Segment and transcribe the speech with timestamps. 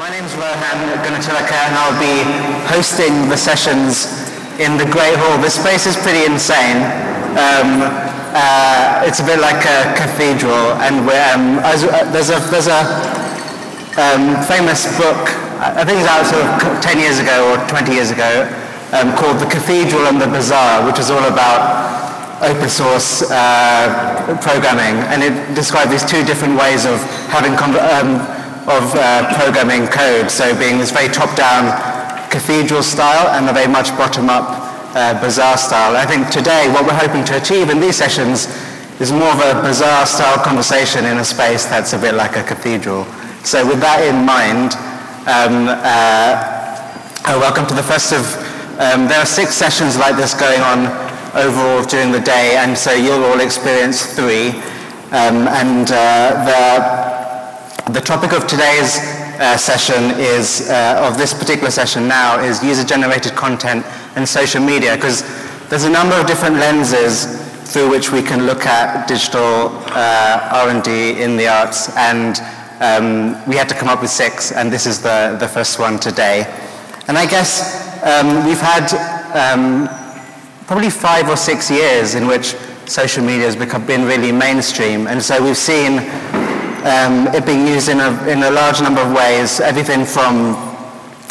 [0.00, 2.24] My name's Rohan Gunatillake and I'll be
[2.72, 4.08] hosting the sessions
[4.56, 5.36] in the Great Hall.
[5.44, 6.80] This space is pretty insane.
[7.36, 7.84] Um,
[8.32, 12.80] uh, it's a bit like a cathedral and um, as, uh, there's a, there's a
[14.00, 15.20] um, famous book,
[15.60, 18.48] I think it's out sort of 10 years ago or 20 years ago,
[18.96, 24.96] um, called The Cathedral and the Bazaar, which is all about open source uh, programming
[25.12, 26.96] and it describes these two different ways of
[27.28, 31.72] having um, of uh, programming code, so being this very top-down
[32.30, 34.44] cathedral style and a very much bottom-up
[34.94, 35.96] uh, bazaar style.
[35.96, 38.46] I think today what we're hoping to achieve in these sessions
[39.00, 42.42] is more of a bazaar style conversation in a space that's a bit like a
[42.42, 43.04] cathedral.
[43.44, 44.76] So with that in mind,
[45.24, 48.20] um, uh, welcome to the first of,
[48.76, 50.86] um, there are six sessions like this going on
[51.34, 54.50] overall during the day, and so you'll all experience three.
[55.10, 57.09] Um, and uh, the
[57.92, 58.98] the topic of today's
[59.40, 64.94] uh, session is, uh, of this particular session now, is user-generated content and social media,
[64.94, 65.22] because
[65.68, 67.40] there's a number of different lenses
[67.72, 72.38] through which we can look at digital uh, R&D in the arts, and
[72.80, 75.98] um, we had to come up with six, and this is the, the first one
[75.98, 76.44] today.
[77.08, 78.86] And I guess um, we've had
[79.34, 79.88] um,
[80.66, 82.54] probably five or six years in which
[82.86, 85.98] social media has become, been really mainstream, and so we've seen
[86.84, 90.56] um, it being used in a, in a large number of ways, everything from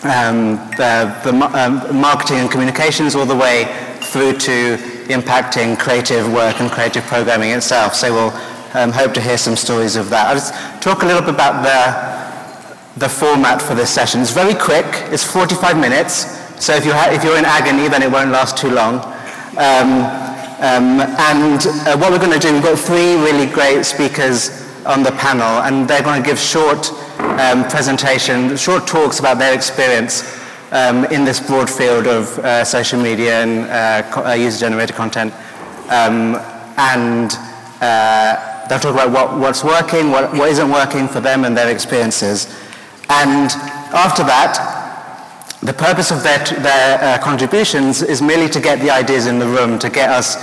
[0.03, 3.65] um, the, the um, marketing and communications all the way
[4.01, 4.77] through to
[5.09, 7.95] impacting creative work and creative programming itself.
[7.95, 8.33] So we'll
[8.73, 10.27] um, hope to hear some stories of that.
[10.27, 14.21] I'll just talk a little bit about the, the format for this session.
[14.21, 14.85] It's very quick.
[15.11, 16.37] It's 45 minutes.
[16.63, 18.99] So if you're, if you're in agony, then it won't last too long.
[19.57, 20.29] Um,
[20.61, 25.03] um, and uh, what we're going to do, we've got three really great speakers on
[25.03, 26.91] the panel, and they're going to give short
[27.39, 30.23] um, presentation, short talks about their experience
[30.71, 35.31] um, in this broad field of uh, social media and uh, uh, user-generated content.
[35.89, 36.35] Um,
[36.77, 37.31] and
[37.81, 41.69] uh, they'll talk about what, what's working, what, what isn't working for them and their
[41.71, 42.47] experiences.
[43.09, 43.51] And
[43.93, 44.77] after that,
[45.61, 49.47] the purpose of their, their uh, contributions is merely to get the ideas in the
[49.47, 50.35] room, to get us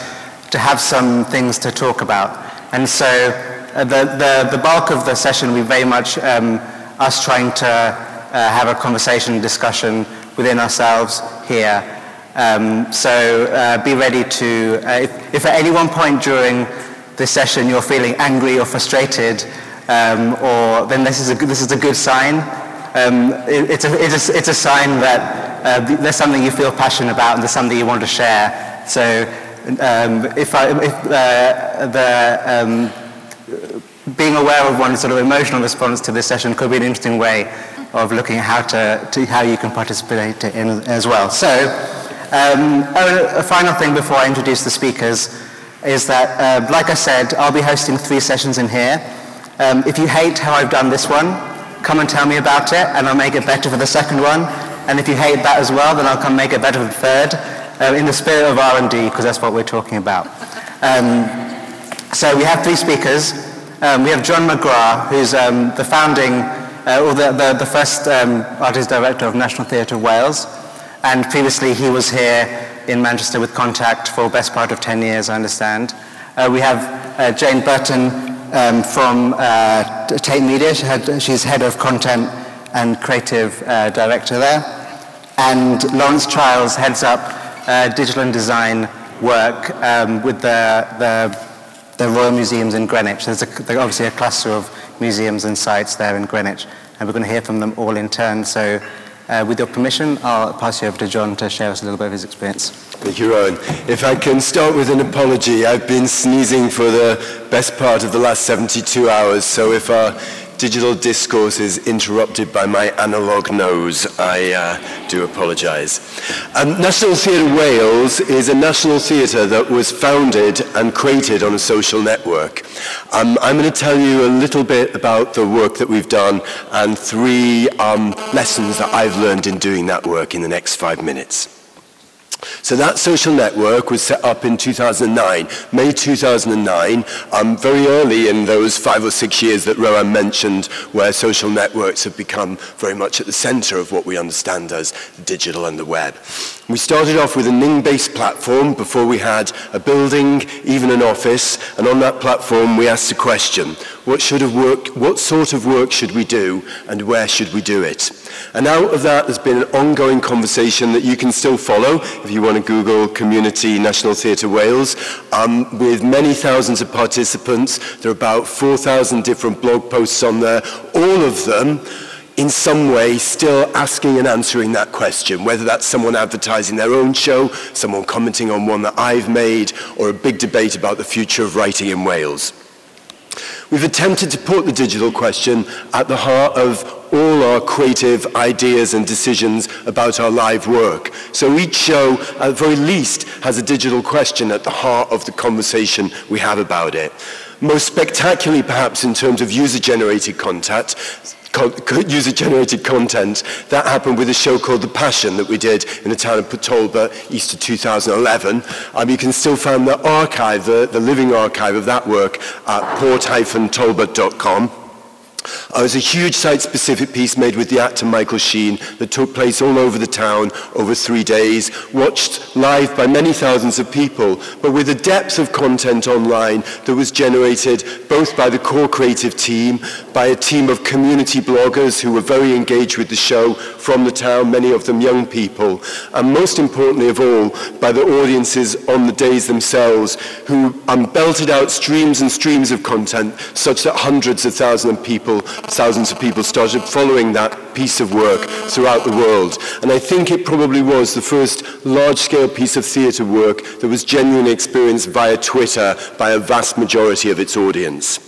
[0.51, 2.45] to have some things to talk about.
[2.73, 6.59] And so the, the, the bulk of the session will be very much um,
[6.99, 10.07] us trying to uh, have a conversation, discussion
[10.37, 11.85] within ourselves here.
[12.35, 16.67] Um, so uh, be ready to, uh, if, if, at any one point during
[17.17, 19.45] this session you're feeling angry or frustrated,
[19.89, 22.37] um, or then this is a, this is a good sign.
[22.95, 26.73] Um, it, it's, a, it's, a, it's a sign that uh, there's something you feel
[26.73, 28.85] passionate about and there's something you want to share.
[28.87, 29.23] So
[29.81, 33.06] um, if, I, if uh, the um,
[34.17, 37.19] being aware of one's sort of emotional response to this session could be an interesting
[37.19, 37.53] way
[37.93, 41.31] of looking at how, to, to how you can participate in as well.
[41.31, 41.49] So,
[42.33, 45.41] um, oh, a final thing before I introduce the speakers
[45.85, 48.99] is that, uh, like I said, I'll be hosting three sessions in here.
[49.61, 51.27] Um, if you hate how I've done this one,
[51.85, 54.43] come and tell me about it, and I'll make it better for the second one.
[54.89, 56.91] And if you hate that as well, then I'll come make it better for the
[56.91, 57.35] third,
[57.81, 60.27] uh, in the spirit of R&D, because that's what we're talking about.
[60.83, 61.56] Um,
[62.13, 63.33] so we have three speakers.
[63.83, 66.33] Um, we have John McGrath, who's um, the founding,
[66.87, 70.47] uh, or the, the, the first um, artist director of National Theatre of Wales.
[71.03, 75.29] And previously he was here in Manchester with Contact for best part of 10 years,
[75.29, 75.95] I understand.
[76.37, 78.11] Uh, we have uh, Jane Burton
[78.55, 80.75] um, from uh, Tate Media.
[80.75, 82.31] She had, she's head of content
[82.75, 84.65] and creative uh, director there.
[85.39, 87.21] And Lawrence Chiles heads up
[87.69, 88.89] uh, digital and design
[89.21, 91.46] work um, with the, the
[91.99, 93.25] the Royal Museums in Greenwich.
[93.25, 94.71] There's, a, there's obviously a cluster of
[95.01, 96.67] museums and sites there in Greenwich,
[96.99, 98.45] and we're going to hear from them all in turn.
[98.45, 98.81] So,
[99.29, 101.99] uh, with your permission, I'll pass you over to John to share us a little
[101.99, 102.71] bit of his experience.
[102.71, 103.55] Thank you, Rohan.
[103.89, 108.13] If I can start with an apology, I've been sneezing for the best part of
[108.13, 110.13] the last 72 hours, so if our
[110.59, 114.19] digital discourse is interrupted by my analogue nose.
[114.19, 116.01] I uh, do apologise.
[116.55, 121.59] Um, national Theatre Wales is a national theatre that was founded and created on a
[121.59, 122.63] social network.
[123.13, 126.41] Um, I'm going to tell you a little bit about the work that we've done
[126.73, 131.03] and three um, lessons that I've learned in doing that work in the next five
[131.03, 131.56] minutes.
[132.63, 138.45] So that social network was set up in 2009, May 2009, um, very early in
[138.45, 143.21] those five or six years that Rohan mentioned, where social networks have become very much
[143.21, 144.93] at the center of what we understand as
[145.25, 146.15] digital and the web.
[146.69, 151.59] We started off with a Ning-based platform before we had a building, even an office,
[151.79, 155.93] and on that platform we asked a question, What, should work, what sort of work
[155.93, 158.11] should we do and where should we do it?
[158.53, 162.33] And out of that there's been an ongoing conversation that you can still follow if
[162.33, 164.97] you want to Google Community National Theatre Wales
[165.31, 167.97] um, with many thousands of participants.
[167.99, 170.63] There are about 4,000 different blog posts on there,
[170.95, 171.81] all of them
[172.37, 177.15] in some way still asking and answering that question, whether that's someone advertising their own
[177.15, 181.43] show, someone commenting on one that I've made, or a big debate about the future
[181.43, 182.53] of writing in Wales.
[183.71, 188.95] We've attempted to put the digital question at the heart of all our creative ideas
[188.95, 191.13] and decisions about our live work.
[191.33, 195.25] So each show, at the very least, has a digital question at the heart of
[195.25, 197.13] the conversation we have about it.
[197.61, 200.95] Most spectacularly, perhaps, in terms of user-generated content,
[202.09, 203.43] user-generated content.
[203.71, 206.51] That happened with a show called The Passion that we did in the town of
[206.51, 208.63] Port Easter 2011.
[208.95, 212.99] Um, you can still find the archive, the, the living archive of that work at
[212.99, 214.86] port-talbot.com.
[215.75, 219.35] Uh, it was a huge site-specific piece made with the actor Michael Sheen that took
[219.35, 224.41] place all over the town over three days, watched live by many thousands of people,
[224.63, 229.37] but with a depth of content online that was generated both by the core creative
[229.37, 229.79] team,
[230.13, 233.55] by a team of community bloggers who were very engaged with the show
[233.87, 235.81] from the town, many of them young people,
[236.13, 240.17] and most importantly of all, by the audiences on the days themselves
[240.49, 245.05] who um, belted out streams and streams of content such that hundreds of thousands of
[245.05, 248.41] people, thousands of people started following that piece of work
[248.73, 249.57] throughout the world.
[249.83, 254.03] And I think it probably was the first large-scale piece of theatre work that was
[254.03, 258.26] genuinely experienced via Twitter by a vast majority of its audience.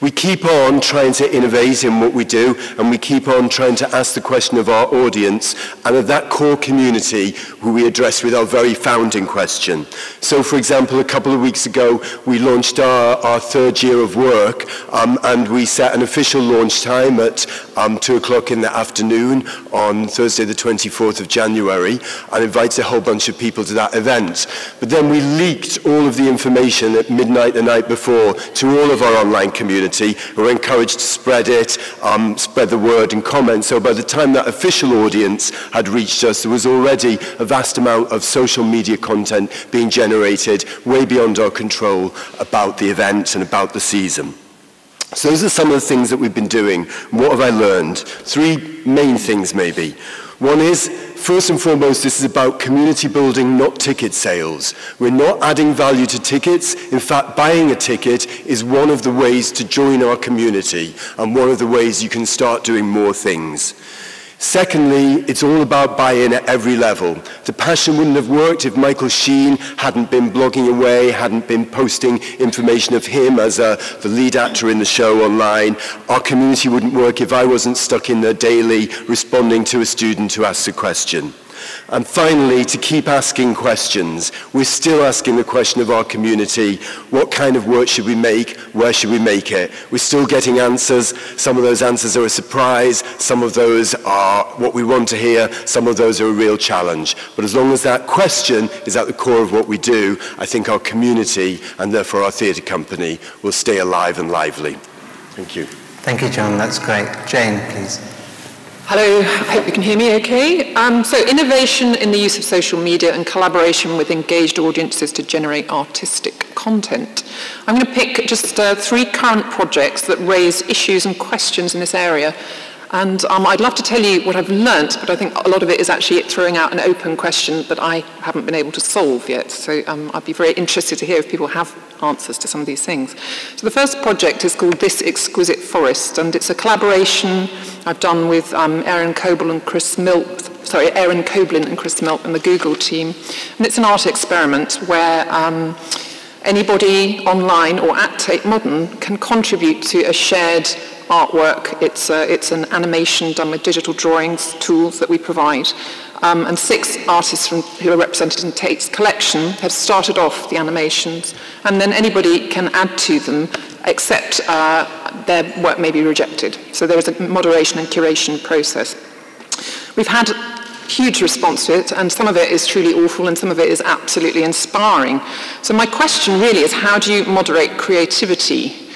[0.00, 3.76] We keep on trying to innovate in what we do and we keep on trying
[3.76, 5.54] to ask the question of our audience
[5.84, 9.86] and of that core community who we address with our very founding question.
[10.20, 14.16] So for example, a couple of weeks ago we launched our, our third year of
[14.16, 17.46] work um, and we set an official launch time at
[17.76, 21.98] um, 2 o'clock in the afternoon on Thursday the 24th of January
[22.32, 24.46] and invited a whole bunch of people to that event.
[24.80, 28.90] But then we leaked all of the information at midnight the night before to all
[28.90, 33.22] of our online community community were encouraged to spread it, um, spread the word and
[33.22, 33.64] comment.
[33.66, 37.76] So by the time that official audience had reached us, there was already a vast
[37.76, 43.44] amount of social media content being generated way beyond our control about the event and
[43.44, 44.32] about the season.
[45.12, 46.84] So those are some of the things that we've been doing.
[47.10, 47.98] What have I learned?
[47.98, 49.96] Three main things maybe.
[50.38, 50.88] One is,
[51.18, 54.74] first and foremost, this is about community building, not ticket sales.
[54.98, 56.74] We're not adding value to tickets.
[56.92, 61.34] In fact, buying a ticket is one of the ways to join our community and
[61.34, 63.74] one of the ways you can start doing more things.
[64.40, 67.14] Secondly, it's all about buy-in at every level.
[67.44, 72.22] The passion wouldn't have worked if Michael Sheen hadn't been blogging away, hadn't been posting
[72.38, 75.76] information of him as a, the lead actor in the show online.
[76.08, 80.32] Our community wouldn't work if I wasn't stuck in there daily responding to a student
[80.34, 81.34] who asks a question.
[81.88, 84.32] And finally, to keep asking questions.
[84.52, 86.76] We're still asking the question of our community,
[87.10, 88.56] what kind of work should we make?
[88.72, 89.70] Where should we make it?
[89.90, 91.18] We're still getting answers.
[91.40, 93.00] Some of those answers are a surprise.
[93.18, 95.52] Some of those are what we want to hear.
[95.66, 97.16] Some of those are a real challenge.
[97.36, 100.46] But as long as that question is at the core of what we do, I
[100.46, 104.74] think our community, and therefore our theatre company, will stay alive and lively.
[105.32, 105.66] Thank you.
[106.02, 106.58] Thank you, John.
[106.58, 107.08] That's great.
[107.26, 108.17] Jane, please.
[108.90, 110.72] Hello, I hope you can hear me okay.
[110.72, 115.22] Um, so innovation in the use of social media and collaboration with engaged audiences to
[115.22, 117.30] generate artistic content.
[117.66, 121.80] I'm going to pick just uh, three current projects that raise issues and questions in
[121.80, 122.34] this area
[122.90, 125.62] and um, I'd love to tell you what I've learnt, but I think a lot
[125.62, 128.80] of it is actually throwing out an open question that I haven't been able to
[128.80, 129.50] solve yet.
[129.50, 132.66] So um, I'd be very interested to hear if people have answers to some of
[132.66, 133.14] these things.
[133.56, 137.48] So the first project is called This Exquisite Forest, and it's a collaboration
[137.84, 140.26] I've done with um, Aaron Coble and Chris Milk,
[140.64, 143.08] sorry, Aaron Koblin and Chris Milk and the Google team.
[143.58, 145.76] And it's an art experiment where um,
[146.42, 150.68] anybody online or at Tate Modern can contribute to a shared
[151.08, 151.80] artwork.
[151.82, 155.68] It's, uh, it's an animation done with digital drawings tools that we provide.
[156.22, 160.56] Um, and six artists from, who are represented in Tate's collection have started off the
[160.56, 161.34] animations,
[161.64, 163.48] and then anybody can add to them
[163.84, 164.84] except uh,
[165.26, 166.58] their work may be rejected.
[166.72, 168.96] So there is a moderation and curation process.
[169.96, 170.30] We've had
[170.88, 173.68] huge response to it, and some of it is truly awful, and some of it
[173.68, 175.20] is absolutely inspiring.
[175.62, 178.87] So my question really is, how do you moderate creativity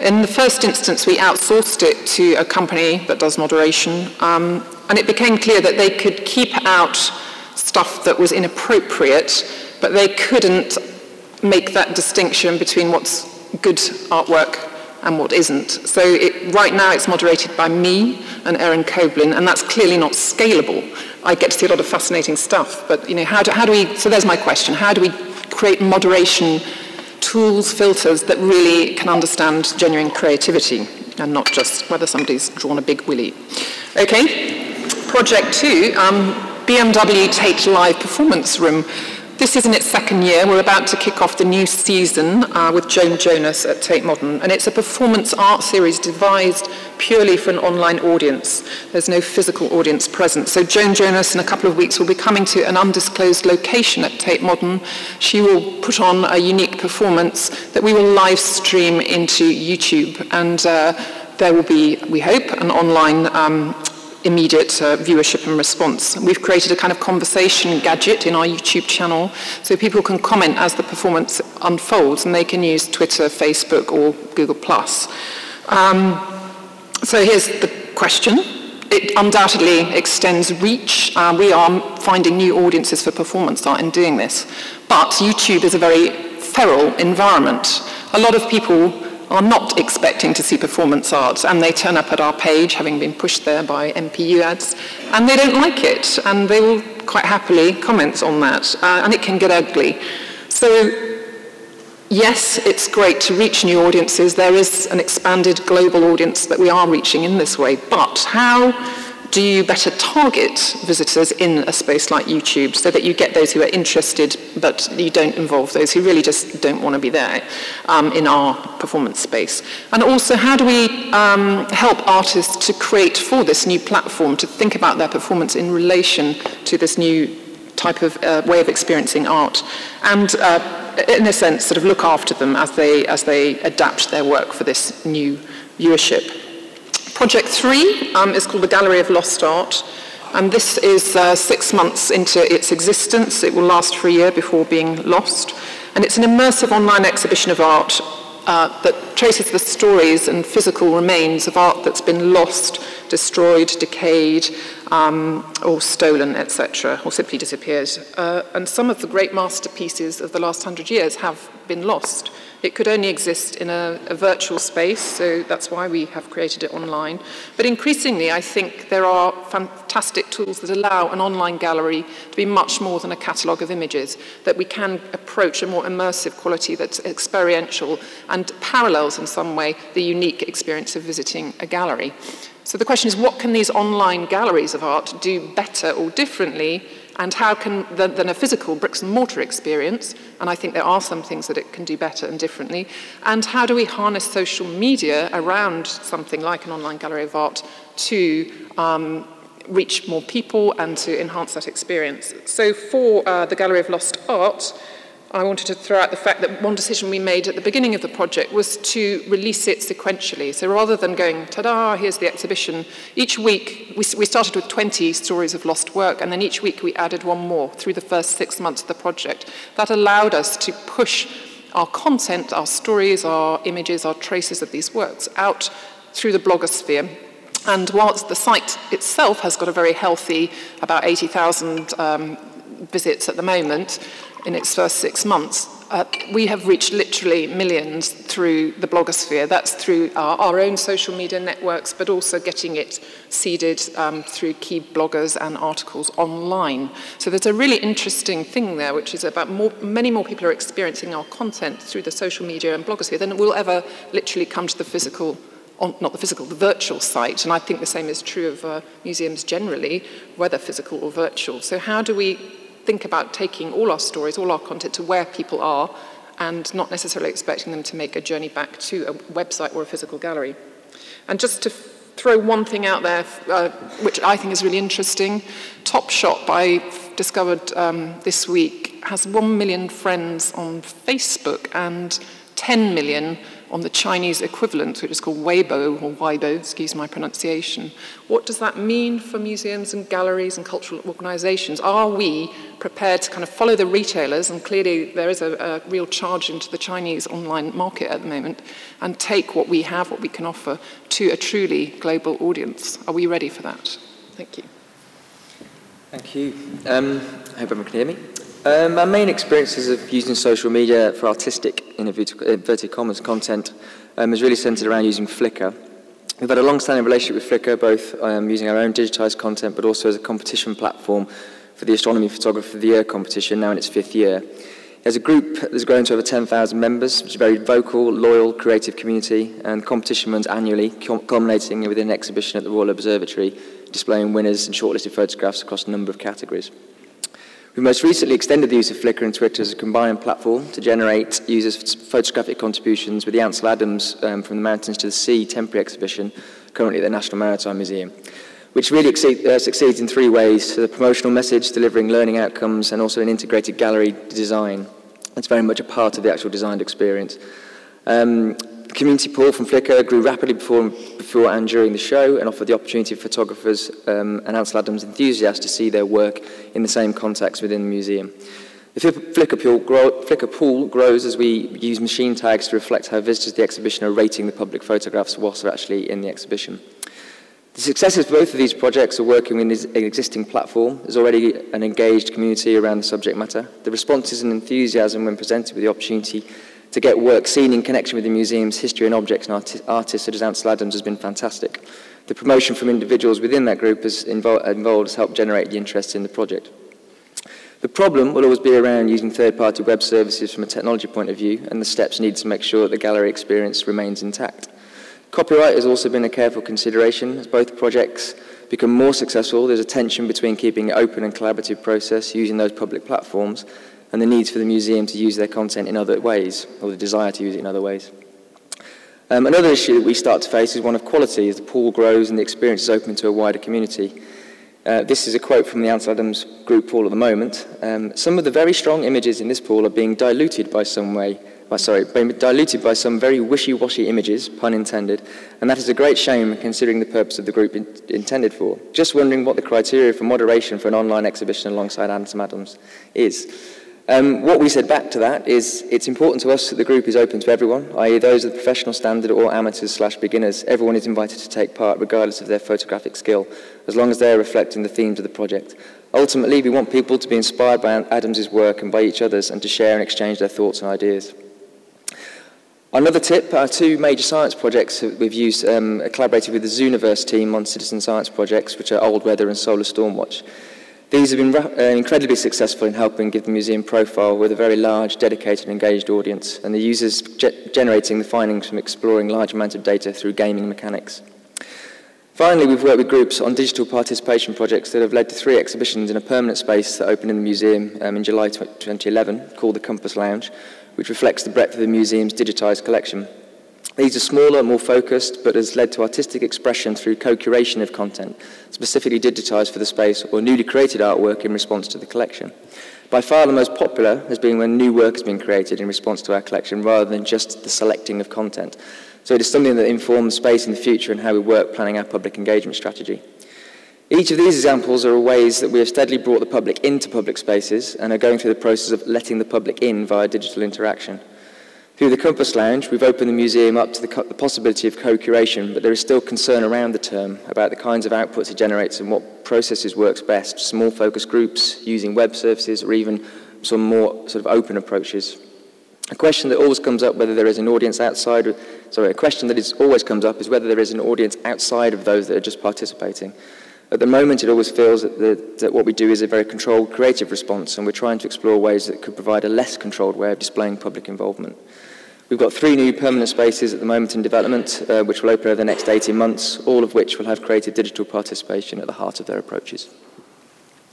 [0.00, 4.98] in the first instance, we outsourced it to a company that does moderation, um, and
[4.98, 6.96] it became clear that they could keep out
[7.54, 9.44] stuff that was inappropriate,
[9.80, 10.78] but they couldn't
[11.42, 13.24] make that distinction between what's
[13.58, 13.76] good
[14.10, 14.66] artwork
[15.02, 15.70] and what isn't.
[15.70, 20.12] So it, right now it's moderated by me and Aaron Koblin, and that's clearly not
[20.12, 20.82] scalable.
[21.24, 23.66] I get to see a lot of fascinating stuff, but you know, how do, how
[23.66, 25.10] do we, so there's my question, how do we
[25.50, 26.60] create moderation
[27.30, 32.82] tools, filters that really can understand genuine creativity and not just whether somebody's drawn a
[32.82, 33.32] big willy.
[33.96, 36.34] Okay, project two, um,
[36.66, 38.84] BMW Tate Live Performance Room.
[39.40, 40.46] This is in its second year.
[40.46, 44.42] We're about to kick off the new season uh, with Joan Jonas at Tate Modern,
[44.42, 46.68] and it's a performance art series devised
[46.98, 48.62] purely for an online audience.
[48.92, 50.48] There's no physical audience present.
[50.48, 54.04] So Joan Jonas, in a couple of weeks, will be coming to an undisclosed location
[54.04, 54.78] at Tate Modern.
[55.20, 60.66] She will put on a unique performance that we will live stream into YouTube, and
[60.66, 60.92] uh,
[61.38, 63.74] there will be, we hope, an online um,
[64.24, 66.16] immediate uh, viewership and response.
[66.16, 69.30] We've created a kind of conversation gadget in our YouTube channel
[69.62, 74.12] so people can comment as the performance unfolds and they can use Twitter, Facebook or
[74.34, 74.56] Google+.
[75.68, 76.18] Um,
[77.02, 78.38] so here's the question.
[78.92, 81.16] It undoubtedly extends reach.
[81.16, 84.46] Uh, we are finding new audiences for performance art in doing this.
[84.88, 86.10] But YouTube is a very
[86.40, 87.82] feral environment.
[88.12, 88.90] A lot of people
[89.30, 92.98] are not expecting to see performance art and they turn up at our page having
[92.98, 94.74] been pushed there by MPU ads
[95.12, 99.14] and they don't like it and they will quite happily comment on that uh, and
[99.14, 100.00] it can get ugly.
[100.48, 100.68] So
[102.08, 104.34] yes, it's great to reach new audiences.
[104.34, 108.72] There is an expanded global audience that we are reaching in this way, but how
[109.30, 113.52] do you better target visitors in a space like YouTube so that you get those
[113.52, 117.10] who are interested but you don't involve those who really just don't want to be
[117.10, 117.46] there
[117.88, 119.62] um, in our performance space?
[119.92, 124.46] And also, how do we um, help artists to create for this new platform, to
[124.46, 126.34] think about their performance in relation
[126.64, 127.36] to this new
[127.76, 129.62] type of uh, way of experiencing art?
[130.02, 134.10] And uh, in a sense, sort of look after them as they, as they adapt
[134.10, 135.38] their work for this new
[135.78, 136.49] viewership.
[137.20, 139.84] Project three um, is called the Gallery of Lost Art.
[140.32, 143.42] And this is uh, six months into its existence.
[143.42, 145.54] It will last for a year before being lost.
[145.94, 148.00] And it's an immersive online exhibition of art
[148.46, 154.48] uh, that traces the stories and physical remains of art that's been lost, destroyed, decayed,
[154.90, 157.90] um, or stolen, etc., or simply disappeared.
[158.16, 162.30] Uh, and some of the great masterpieces of the last hundred years have been lost.
[162.62, 166.62] It could only exist in a, a, virtual space, so that's why we have created
[166.62, 167.18] it online.
[167.56, 172.44] But increasingly, I think there are fantastic tools that allow an online gallery to be
[172.44, 176.74] much more than a catalogue of images, that we can approach a more immersive quality
[176.74, 182.12] that's experiential and parallels in some way the unique experience of visiting a gallery.
[182.70, 186.84] So the question is, what can these online galleries of art do better or differently?
[187.16, 190.84] And how can, than, than, a physical bricks and mortar experience, and I think there
[190.84, 192.86] are some things that it can do better and differently,
[193.24, 197.64] and how do we harness social media around something like an online gallery of art
[197.96, 199.26] to um,
[199.66, 202.32] reach more people and to enhance that experience.
[202.46, 204.72] So for uh, the Gallery of Lost Art,
[205.32, 207.94] I wanted to throw out the fact that one decision we made at the beginning
[207.94, 210.52] of the project was to release it sequentially.
[210.52, 212.84] So rather than going, ta-da, here's the exhibition,
[213.14, 216.82] each week we, we started with 20 stories of lost work, and then each week
[216.82, 219.48] we added one more through the first six months of the project.
[219.76, 221.28] That allowed us to push
[221.74, 225.70] our content, our stories, our images, our traces of these works out
[226.12, 227.08] through the blogosphere
[227.66, 232.38] and whilst the site itself has got a very healthy, about 80,000 um,
[232.90, 233.98] visits at the moment,
[234.46, 235.68] in its first six months.
[235.90, 239.48] Uh, we have reached literally millions through the blogosphere.
[239.48, 244.52] That's through our, our own social media networks, but also getting it seeded um, through
[244.54, 246.90] key bloggers and articles online.
[247.18, 250.52] So there's a really interesting thing there, which is about more, many more people are
[250.52, 253.82] experiencing our content through the social media and blogosphere than will ever
[254.12, 255.36] literally come to the physical
[255.80, 257.44] on, not the physical, the virtual site.
[257.44, 260.04] And I think the same is true of uh, museums generally,
[260.36, 261.60] whether physical or virtual.
[261.62, 262.38] So how do we
[262.84, 265.94] think about taking all our stories, all our content to where people are
[266.38, 269.86] and not necessarily expecting them to make a journey back to a website or a
[269.86, 270.56] physical gallery.
[271.28, 273.68] And just to throw one thing out there, uh,
[274.02, 275.42] which I think is really interesting,
[275.84, 276.82] Topshop, I
[277.16, 282.18] discovered um, this week, has 1 million friends on Facebook and
[282.56, 283.38] 10 million
[283.70, 287.92] on the Chinese equivalent, which is called Weibo, or Weibo, excuse my pronunciation.
[288.28, 291.80] What does that mean for museums and galleries and cultural organizations?
[291.80, 295.88] Are we prepared to kind of follow the retailers, and clearly there is a, a
[295.88, 298.62] real charge into the Chinese online market at the moment,
[299.00, 300.78] and take what we have, what we can offer,
[301.10, 302.98] to a truly global audience?
[303.06, 303.98] Are we ready for that?
[304.32, 304.64] Thank you.
[306.10, 306.54] Thank you.
[306.86, 307.20] Um,
[307.54, 308.16] I hope everyone can hear me.
[308.62, 313.72] Um, my main experiences of using social media for artistic, in inverted commas, content
[314.18, 315.74] um, is really centered around using Flickr.
[316.38, 319.86] We've had a long-standing relationship with Flickr, both um, using our own digitized content, but
[319.86, 321.26] also as a competition platform
[321.74, 324.42] for the Astronomy Photographer of the Year competition, now in its fifth year.
[325.06, 328.52] As a group that's grown to over 10,000 members, which is a very vocal, loyal,
[328.52, 333.58] creative community, and the competition runs annually, culminating with an exhibition at the Royal Observatory,
[333.90, 336.70] displaying winners and shortlisted photographs across a number of categories.
[337.76, 340.80] We most recently extended the use of Flickr and Twitter as a combined platform to
[340.80, 345.46] generate users' photographic contributions with the Ansel Adams um, From the Mountains to the Sea
[345.46, 346.32] temporary exhibition
[346.74, 348.10] currently at the National Maritime Museum,
[348.72, 352.90] which really exceed, uh, succeeds in three ways, so the promotional message, delivering learning outcomes,
[352.90, 354.84] and also an integrated gallery design.
[355.36, 357.38] It's very much a part of the actual designed experience.
[358.04, 358.56] Um,
[358.90, 362.66] the community pool from Flickr grew rapidly before, before and during the show and offered
[362.66, 366.40] the opportunity for photographers um, and Ansel Adams enthusiasts to see their work
[366.74, 368.32] in the same context within the museum.
[368.94, 373.20] The Flickr pool, grow, Flickr pool grows as we use machine tags to reflect how
[373.20, 376.80] visitors to the exhibition are rating the public photographs whilst they're actually in the exhibition.
[377.74, 380.98] The successes of both of these projects are working within an existing platform.
[381.02, 383.68] There's already an engaged community around the subject matter.
[383.84, 386.44] The responses and enthusiasm when presented with the opportunity
[386.92, 390.24] to get work seen in connection with the museum's history and objects and arti artists
[390.24, 391.84] such as Ansel Adams has been fantastic.
[392.26, 396.14] The promotion from individuals within that group has involved, involved has helped generate the interest
[396.14, 396.70] in the project.
[397.80, 401.38] The problem will always be around using third-party web services from a technology point of
[401.38, 404.68] view and the steps needed to make sure that the gallery experience remains intact.
[405.30, 408.34] Copyright has also been a careful consideration as both projects
[408.68, 409.66] become more successful.
[409.66, 413.64] There's a tension between keeping an open and collaborative process using those public platforms
[414.12, 416.96] and the needs for the museum to use their content in other ways, or the
[416.96, 418.10] desire to use it in other ways.
[419.32, 421.92] Um, another issue that we start to face is one of quality as the pool
[421.92, 424.20] grows and the experience is open to a wider community.
[424.84, 427.68] Uh, this is a quote from the Ansel Adams group pool at the moment.
[427.80, 431.14] Um, some of the very strong images in this pool are being diluted by some
[431.14, 431.38] way,
[431.68, 435.22] by, sorry, being diluted by some very wishy-washy images, pun intended,
[435.60, 438.80] and that is a great shame considering the purpose of the group in, intended for.
[438.92, 442.78] Just wondering what the criteria for moderation for an online exhibition alongside Ansel Adams
[443.14, 443.78] is.
[444.10, 447.06] Um, what we said back to that is it's important to us that the group
[447.06, 448.18] is open to everyone, i.e.
[448.18, 450.64] those of the professional standard or amateurs slash beginners.
[450.64, 453.46] Everyone is invited to take part regardless of their photographic skill,
[453.86, 455.76] as long as they're reflecting the themes of the project.
[456.12, 459.62] Ultimately, we want people to be inspired by Adams's work and by each other's and
[459.62, 461.32] to share and exchange their thoughts and ideas.
[462.92, 467.54] Another tip, our two major science projects we've used, um, collaborated with the Zooniverse team
[467.54, 470.42] on citizen science projects, which are Old Weather and Solar Storm Watch.
[471.10, 474.76] These have been uh, incredibly successful in helping give the museum profile with a very
[474.76, 479.74] large, dedicated, engaged audience, and the users ge generating the findings from exploring large amounts
[479.74, 481.22] of data through gaming mechanics.
[482.34, 486.12] Finally, we've worked with groups on digital participation projects that have led to three exhibitions
[486.12, 489.80] in a permanent space that opened in the museum um, in July 2011, called the
[489.80, 490.52] Compass Lounge,
[490.94, 493.26] which reflects the breadth of the museum's digitised collection.
[493.96, 498.38] These are smaller, more focused, but has led to artistic expression through co-curation of content,
[498.70, 502.52] specifically digitised for the space or newly created artwork in response to the collection.
[503.10, 506.22] By far the most popular has been when new work has been created in response
[506.22, 508.76] to our collection rather than just the selecting of content.
[509.24, 511.98] So it is something that informs space in the future and how we work planning
[511.98, 513.20] our public engagement strategy.
[514.08, 517.36] Each of these examples are ways that we have steadily brought the public into public
[517.38, 521.20] spaces and are going through the process of letting the public in via digital interaction.
[522.00, 525.74] Through the Compass Lounge, we've opened the museum up to the, the possibility of co-curation,
[525.74, 529.00] but there is still concern around the term about the kinds of outputs it generates
[529.00, 533.22] and what processes works best, small focus groups, using web services, or even
[533.60, 535.42] some more sort of open approaches.
[536.10, 538.46] A question that always comes up whether there is an audience outside,
[538.88, 541.92] sorry, a question that is always comes up is whether there is an audience outside
[541.92, 543.34] of those that are just participating.
[543.92, 546.44] At the moment, it always feels that, the, that what we do is a very
[546.44, 550.16] controlled, creative response, and we're trying to explore ways that could provide a less controlled
[550.16, 551.56] way of displaying public involvement.
[552.28, 555.48] We've got three new permanent spaces at the moment in development, uh, which will open
[555.48, 558.92] over the next 18 months, all of which will have creative digital participation at the
[558.92, 559.92] heart of their approaches.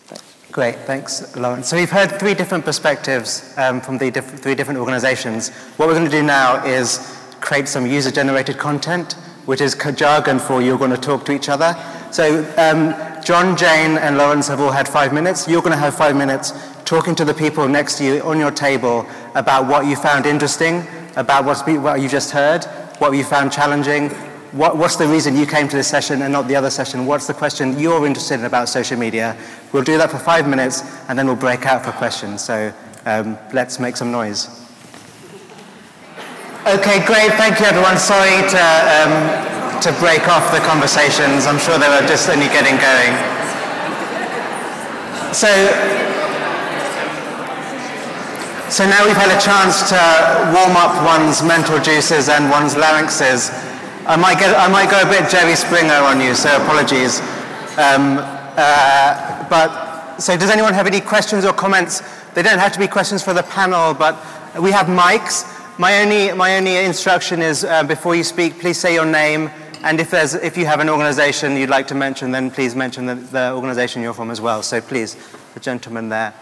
[0.06, 0.36] Thanks.
[0.52, 1.68] Great, thanks, Lawrence.
[1.68, 5.50] So we've heard three different perspectives um, from the diff three different organizations.
[5.78, 9.14] What we're going to do now is create some user-generated content,
[9.46, 11.76] which is jargon for you're going to talk to each other.
[12.18, 15.48] So um, John, Jane, and Lawrence have all had five minutes.
[15.48, 16.52] You're going to have five minutes
[16.84, 20.84] talking to the people next to you on your table about what you found interesting,
[21.16, 22.66] about what you just heard,
[22.98, 24.10] what you found challenging,
[24.50, 27.06] what, what's the reason you came to this session and not the other session?
[27.06, 29.38] What's the question you're interested in about social media?
[29.72, 32.44] We'll do that for five minutes and then we'll break out for questions.
[32.44, 32.74] So
[33.06, 34.48] um, let's make some noise.
[36.66, 37.32] Okay, great.
[37.34, 38.00] Thank you, everyone.
[38.00, 41.46] Sorry to, um, to break off the conversations.
[41.46, 43.14] I'm sure they were just only getting going.
[45.34, 45.50] So
[48.70, 49.98] So now we've had a chance to
[50.54, 53.50] warm up one's mental juices and one's larynxes.
[54.06, 57.22] I might, get, I might go a bit Jerry Springer on you, so apologies.
[57.80, 62.02] Um, uh, but so does anyone have any questions or comments?
[62.34, 64.16] They don't have to be questions for the panel, but
[64.60, 65.48] we have mics.
[65.80, 69.50] My only, my only instruction is uh, before you speak, please say your name.
[69.88, 73.06] And if, there's, if you have an organization you'd like to mention, then please mention
[73.06, 74.62] the, the organization you're from as well.
[74.62, 75.16] So please,
[75.54, 76.34] the gentleman there.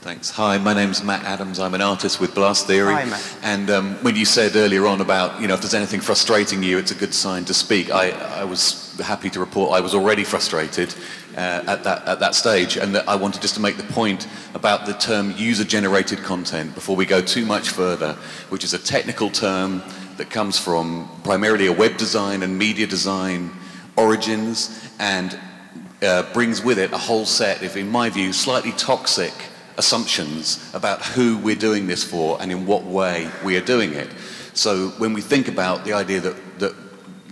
[0.00, 0.30] Thanks.
[0.30, 1.60] Hi, my name's Matt Adams.
[1.60, 2.92] I'm an artist with Blast Theory.
[2.92, 3.36] Hi, Matt.
[3.44, 6.76] And um, when you said earlier on about, you know, if there's anything frustrating you,
[6.76, 7.92] it's a good sign to speak.
[7.92, 10.92] I, I was happy to report I was already frustrated
[11.36, 12.76] uh, at, that, at that stage.
[12.78, 16.96] And that I wanted just to make the point about the term user-generated content before
[16.96, 18.14] we go too much further,
[18.48, 19.84] which is a technical term
[20.16, 23.50] that comes from primarily a web design and media design
[23.96, 25.38] origins and
[26.02, 29.32] uh, brings with it a whole set of, in my view, slightly toxic
[29.78, 34.08] assumptions about who we're doing this for and in what way we are doing it.
[34.54, 36.74] So when we think about the idea that, that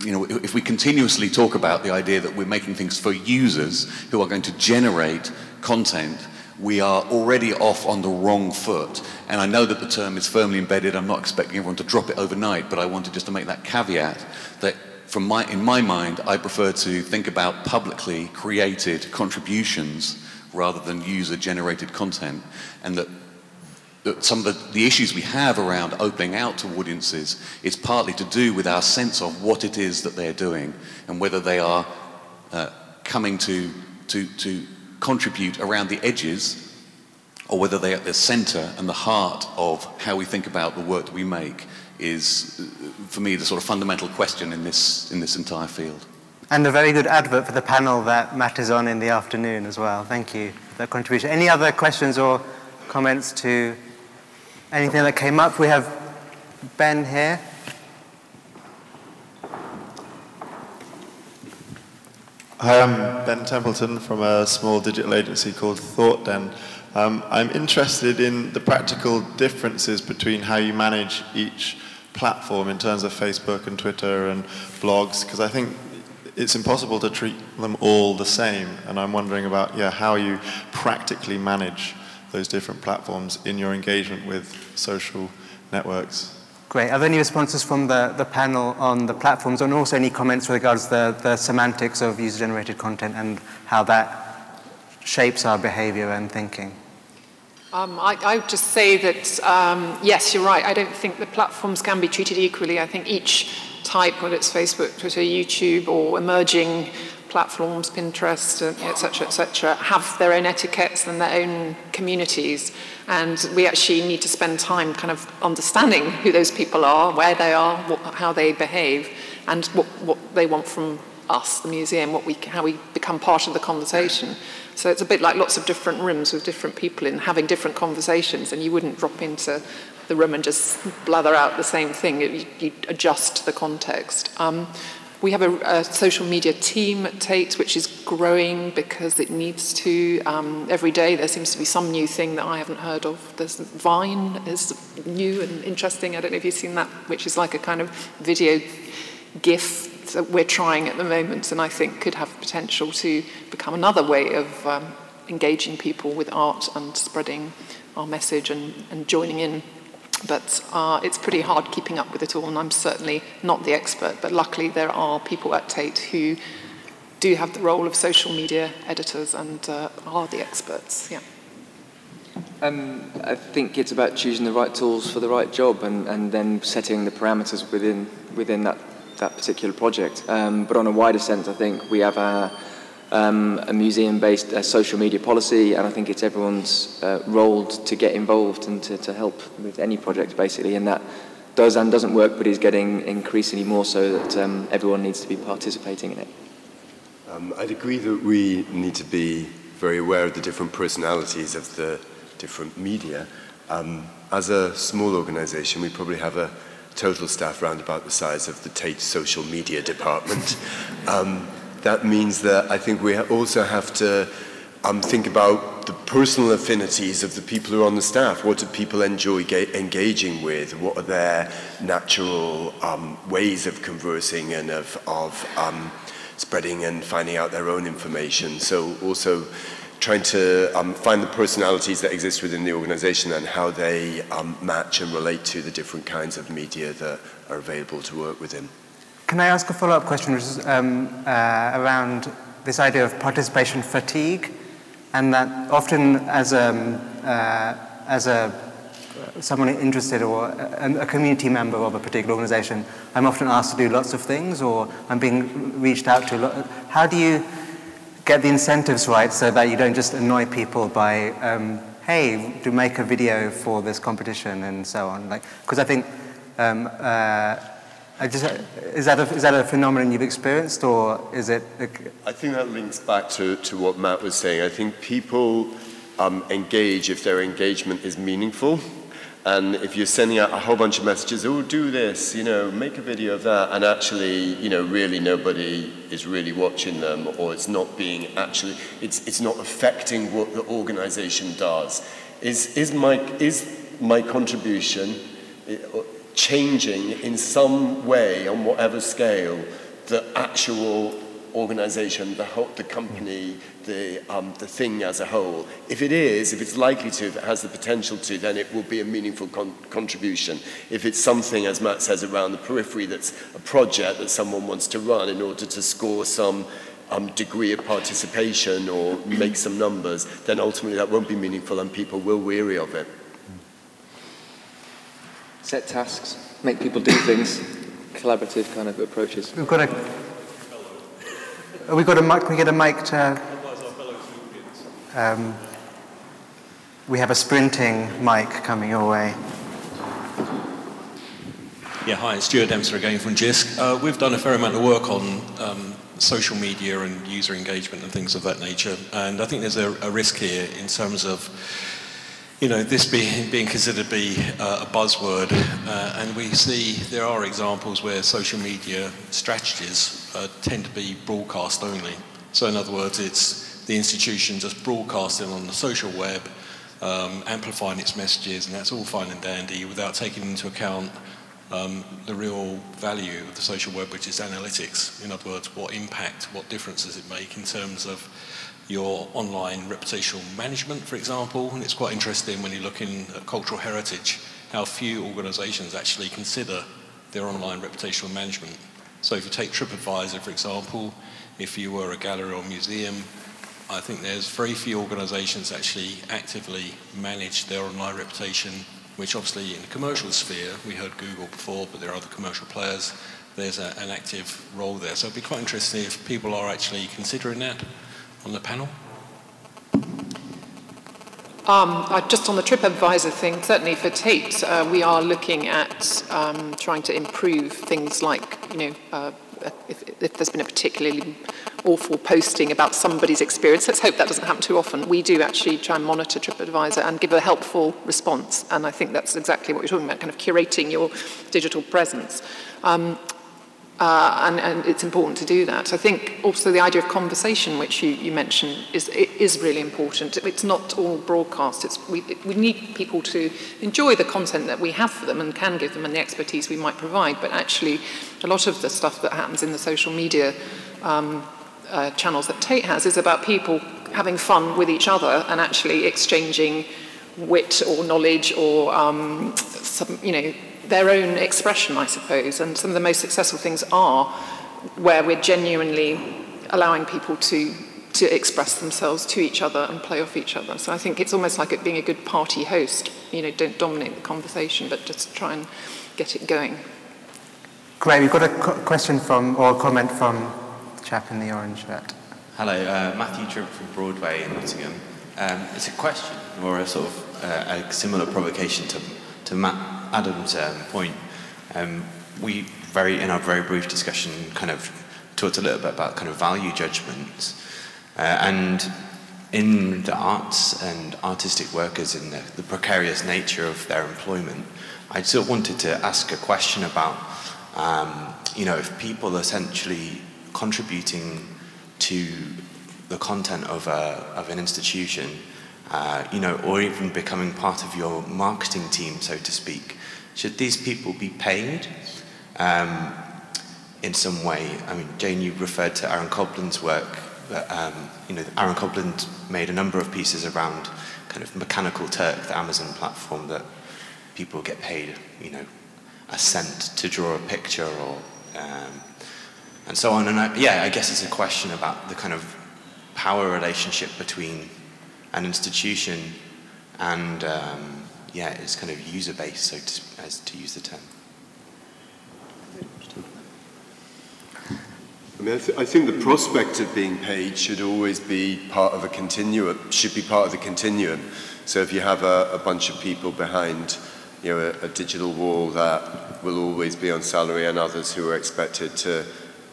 [0.04, 3.84] you know, if we continuously talk about the idea that we're making things for users
[4.10, 6.18] who are going to generate content,
[6.60, 9.02] we are already off on the wrong foot.
[9.28, 10.94] And I know that the term is firmly embedded.
[10.94, 13.64] I'm not expecting everyone to drop it overnight, but I wanted just to make that
[13.64, 14.24] caveat
[14.60, 14.74] that
[15.06, 21.02] from my, in my mind, I prefer to think about publicly created contributions rather than
[21.02, 22.42] user-generated content,
[22.84, 23.08] and that,
[24.04, 28.12] that some of the, the, issues we have around opening out to audiences is partly
[28.12, 30.72] to do with our sense of what it is that they're doing
[31.08, 31.86] and whether they are
[32.52, 32.70] uh,
[33.02, 33.70] coming to,
[34.08, 34.64] to, to
[35.00, 36.66] contribute around the edges
[37.48, 40.80] or whether they're at the center and the heart of how we think about the
[40.80, 41.66] work that we make
[41.98, 46.06] is, uh, for me, the sort of fundamental question in this, in this entire field.
[46.50, 49.66] And a very good advert for the panel that Matt is on in the afternoon
[49.66, 50.04] as well.
[50.04, 51.30] Thank you for that contribution.
[51.30, 52.40] Any other questions or
[52.88, 53.76] comments to
[54.72, 55.58] anything that came up?
[55.58, 55.88] We have
[56.76, 57.40] Ben here.
[62.62, 66.52] Hi, I'm Ben Templeton from a small digital agency called Thought Den.
[66.94, 71.78] Um, I'm interested in the practical differences between how you manage each
[72.12, 74.44] platform in terms of Facebook and Twitter and
[74.82, 75.74] blogs, because I think
[76.36, 78.68] it's impossible to treat them all the same.
[78.86, 80.38] And I'm wondering about yeah, how you
[80.70, 81.94] practically manage
[82.30, 85.30] those different platforms in your engagement with social
[85.72, 86.39] networks.
[86.70, 86.92] Great.
[86.92, 90.48] Are there any responses from the, the panel on the platforms and also any comments
[90.48, 94.62] with regards to the, the semantics of user-generated content and how that
[95.04, 96.72] shapes our behavior and thinking?
[97.72, 100.64] Um, I, I, would just say that, um, yes, you're right.
[100.64, 102.78] I don't think the platforms can be treated equally.
[102.78, 103.52] I think each
[103.82, 106.90] type, whether it's Facebook, Twitter, YouTube, or emerging
[107.30, 112.72] platforms, Pinterest, etc., etc., have their own etiquettes and their own communities.
[113.08, 117.34] And we actually need to spend time kind of understanding who those people are, where
[117.34, 119.08] they are, what, how they behave,
[119.46, 120.98] and what, what they want from
[121.30, 124.34] us, the museum, what we, how we become part of the conversation.
[124.74, 127.76] So it's a bit like lots of different rooms with different people in having different
[127.76, 129.62] conversations, and you wouldn't drop into
[130.08, 132.20] the room and just blather out the same thing.
[132.20, 134.30] You, you adjust the context.
[134.40, 134.66] Um,
[135.22, 139.74] we have a, a, social media team at Tate which is growing because it needs
[139.74, 140.20] to.
[140.22, 143.34] Um, every day there seems to be some new thing that I haven't heard of.
[143.36, 144.74] There's Vine is
[145.06, 146.16] new and interesting.
[146.16, 148.60] I don't know if you've seen that, which is like a kind of video
[149.42, 153.74] GIF that we're trying at the moment, and I think could have potential to become
[153.74, 154.92] another way of um,
[155.28, 157.52] engaging people with art and spreading
[157.96, 159.62] our message and, and joining in
[160.26, 163.72] but uh, it's pretty hard keeping up with it all, and I'm certainly not the
[163.72, 164.18] expert.
[164.20, 166.36] But luckily, there are people at Tate who
[167.20, 171.10] do have the role of social media editors and uh, are the experts.
[171.10, 171.20] Yeah.
[172.62, 176.32] Um, I think it's about choosing the right tools for the right job and, and
[176.32, 178.78] then setting the parameters within within that,
[179.16, 180.24] that particular project.
[180.28, 182.50] Um, but on a wider sense, I think we have a
[183.12, 187.96] um, a museum-based uh, social media policy, and I think it's everyone's uh, role to
[187.96, 191.02] get involved and to, to help with any project, basically, and that
[191.56, 195.28] does and doesn't work, but is getting increasingly more so that um, everyone needs to
[195.28, 196.28] be participating in it.
[197.28, 199.42] Um, I'd agree that we need to be
[199.78, 202.00] very aware of the different personalities of the
[202.38, 203.26] different media.
[203.68, 206.50] Um, as a small organisation, we probably have a
[206.96, 210.56] total staff round about the size of the Tate social media department.
[211.82, 214.28] That means that I think we also have to
[214.84, 218.44] um, think about the personal affinities of the people who are on the staff.
[218.44, 220.78] What do people enjoy ga- engaging with?
[220.78, 221.50] What are their
[221.82, 225.90] natural um, ways of conversing and of, of um,
[226.36, 228.60] spreading and finding out their own information?
[228.60, 229.46] So also
[230.00, 234.56] trying to um, find the personalities that exist within the organization and how they um,
[234.62, 238.68] match and relate to the different kinds of media that are available to work within.
[239.30, 242.28] Can I ask a follow-up question, which is um, uh, around
[242.64, 244.50] this idea of participation fatigue,
[245.12, 247.76] and that often as a, um, uh,
[248.08, 248.52] as a
[249.38, 253.76] someone interested or a, a, community member of a particular organization, I'm often asked to
[253.76, 256.66] do lots of things or I'm being reached out to.
[256.88, 257.44] How do you
[258.24, 262.72] get the incentives right so that you don't just annoy people by, um, hey, do
[262.72, 265.28] make a video for this competition and so on?
[265.28, 266.04] Like, because I think,
[266.58, 267.54] um, uh,
[268.26, 268.44] just,
[268.94, 271.62] is, that a, is that a phenomenon you've experienced or is it?
[271.78, 271.84] A...
[272.26, 274.60] I think that links back to, to what Matt was saying.
[274.60, 275.70] I think people
[276.18, 278.78] um, engage if their engagement is meaningful.
[279.46, 282.70] And if you're sending out a whole bunch of messages, oh, do this, you know,
[282.70, 287.26] make a video of that, and actually, you know, really nobody is really watching them,
[287.38, 292.06] or it's not being actually, it's, it's not affecting what the organization does.
[292.42, 295.14] Is, is, my, is my contribution
[295.66, 295.78] eh,
[296.34, 299.62] changing in some way, on whatever scale,
[300.06, 301.14] the actual
[301.54, 305.66] organization, the, whole, the company, the, um, the thing as a whole.
[305.88, 308.72] If it is, if it's likely to, if it has the potential to, then it
[308.74, 310.58] will be a meaningful con- contribution.
[310.90, 314.86] If it's something, as Matt says, around the periphery that's a project that someone wants
[314.88, 316.66] to run in order to score some
[317.10, 321.92] um, degree of participation or make some numbers, then ultimately that won't be meaningful and
[321.92, 323.06] people will weary of it.
[325.70, 327.60] Set tasks, make people do things,
[328.14, 329.54] collaborative kind of approaches.
[329.54, 332.40] We've got a We've got a mic?
[332.40, 333.40] Can we get a mic to?
[335.14, 335.54] Um,
[337.06, 339.32] we have a sprinting mic coming your way.
[342.04, 343.78] Yeah, hi, it's Stuart Dempster again from JISC.
[343.78, 348.02] Uh, we've done a fair amount of work on um, social media and user engagement
[348.02, 351.24] and things of that nature, and I think there's a, a risk here in terms
[351.24, 351.48] of
[352.60, 355.48] you know, this being, being considered to be uh, a buzzword,
[355.86, 361.16] uh, and we see there are examples where social media strategies uh, tend to be
[361.24, 362.12] broadcast only.
[362.52, 366.42] So, in other words, it's the institution just broadcasting on the social web,
[367.00, 371.10] um, amplifying its messages, and that's all fine and dandy without taking into account
[371.72, 375.24] um, the real value of the social web, which is analytics.
[375.24, 378.28] In other words, what impact, what difference does it make in terms of
[378.90, 381.70] your online reputational management, for example.
[381.72, 384.40] And it's quite interesting when you're looking at cultural heritage,
[384.72, 386.84] how few organizations actually consider
[387.30, 388.76] their online reputational management.
[389.22, 391.14] So if you take TripAdvisor, for example,
[391.58, 393.14] if you were a gallery or museum,
[393.88, 398.72] I think there's very few organizations actually actively manage their online reputation,
[399.16, 402.66] which obviously in the commercial sphere, we heard Google before, but there are other commercial
[402.66, 403.12] players,
[403.56, 405.14] there's a, an active role there.
[405.16, 407.82] So it'd be quite interesting if people are actually considering that
[408.44, 408.88] on the panel?
[411.66, 416.74] Um, just on the TripAdvisor thing, certainly for Tate, uh, we are looking at um,
[416.74, 419.32] trying to improve things like, you know, uh,
[419.88, 421.36] if, if, there's been a particularly
[421.84, 425.08] awful posting about somebody's experience, let's hope that doesn't happen too often.
[425.08, 429.12] We do actually try and monitor TripAdvisor and give a helpful response, and I think
[429.12, 431.10] that's exactly what you're talking about, kind of curating your
[431.50, 432.42] digital presence.
[432.82, 433.18] Um,
[434.00, 435.92] uh, and, and, it's important to do that.
[435.92, 440.38] I think also the idea of conversation, which you, you mentioned, is, is really important.
[440.38, 441.84] It's not all broadcast.
[441.84, 443.50] It's, we, we need people to
[443.82, 446.70] enjoy the content that we have for them and can give them and the expertise
[446.70, 447.42] we might provide.
[447.42, 448.00] But actually,
[448.42, 450.54] a lot of the stuff that happens in the social media
[451.02, 451.46] um,
[451.90, 453.80] uh, channels that Tate has is about people
[454.12, 456.86] having fun with each other and actually exchanging
[457.36, 460.54] wit or knowledge or um, some, you know,
[460.86, 462.60] their own expression, I suppose.
[462.60, 464.26] And some of the most successful things are
[464.96, 466.36] where we're genuinely
[466.70, 467.74] allowing people to
[468.12, 470.76] to express themselves to each other and play off each other.
[470.78, 473.10] So I think it's almost like it being a good party host.
[473.30, 475.66] You know, don't dominate the conversation, but just try and
[476.16, 476.76] get it going.
[478.00, 478.20] Great.
[478.20, 478.48] We've got a
[478.84, 480.52] question from or a comment from
[480.96, 482.12] the chap in the orange shirt.
[482.56, 484.94] Hello, uh, Matthew Tripp from Broadway in Nottingham.
[485.38, 489.00] Um, it's a question or a sort of uh, a similar provocation to
[489.46, 489.74] to Matt
[490.12, 491.14] Adam's um, point,
[491.74, 492.04] um,
[492.40, 494.90] we very in our very brief discussion kind of
[495.36, 497.60] talked a little bit about kind of value judgments,
[498.16, 498.92] uh, and
[499.52, 504.64] in the arts and artistic workers in the, the, precarious nature of their employment,
[505.10, 507.16] I sort of wanted to ask a question about,
[507.74, 511.48] um, you know, if people essentially contributing
[512.00, 512.28] to
[513.08, 515.28] the content of, a, of an institution,
[515.90, 519.96] uh, you know, or even becoming part of your marketing team, so to speak,
[520.34, 521.88] should these people be paid
[522.56, 523.12] um,
[524.02, 524.70] in some way?
[524.86, 527.18] I mean, Jane, you referred to Aaron Koblin's work
[527.50, 529.12] But, um, you know, Aaron Koblin
[529.50, 530.88] made a number of pieces around
[531.28, 533.64] kind of Mechanical Turk, the Amazon platform that
[534.36, 535.66] people get paid, you know,
[536.28, 538.18] a cent to draw a picture or,
[538.56, 538.92] um,
[539.88, 540.28] and so on.
[540.28, 542.56] And I, yeah, I guess it's a question about the kind of
[543.16, 544.70] power relationship between
[545.32, 546.20] an institution
[546.98, 551.00] and, um, yeah, its kind of user based, so to, as to use the term.
[555.40, 558.92] I mean, I, th- I, think the prospect of being paid should always be part
[558.92, 561.18] of a continuum, should be part of the continuum.
[561.64, 563.96] So if you have a, a bunch of people behind,
[564.42, 568.28] you know, a, a, digital wall that will always be on salary and others who
[568.28, 569.24] are expected to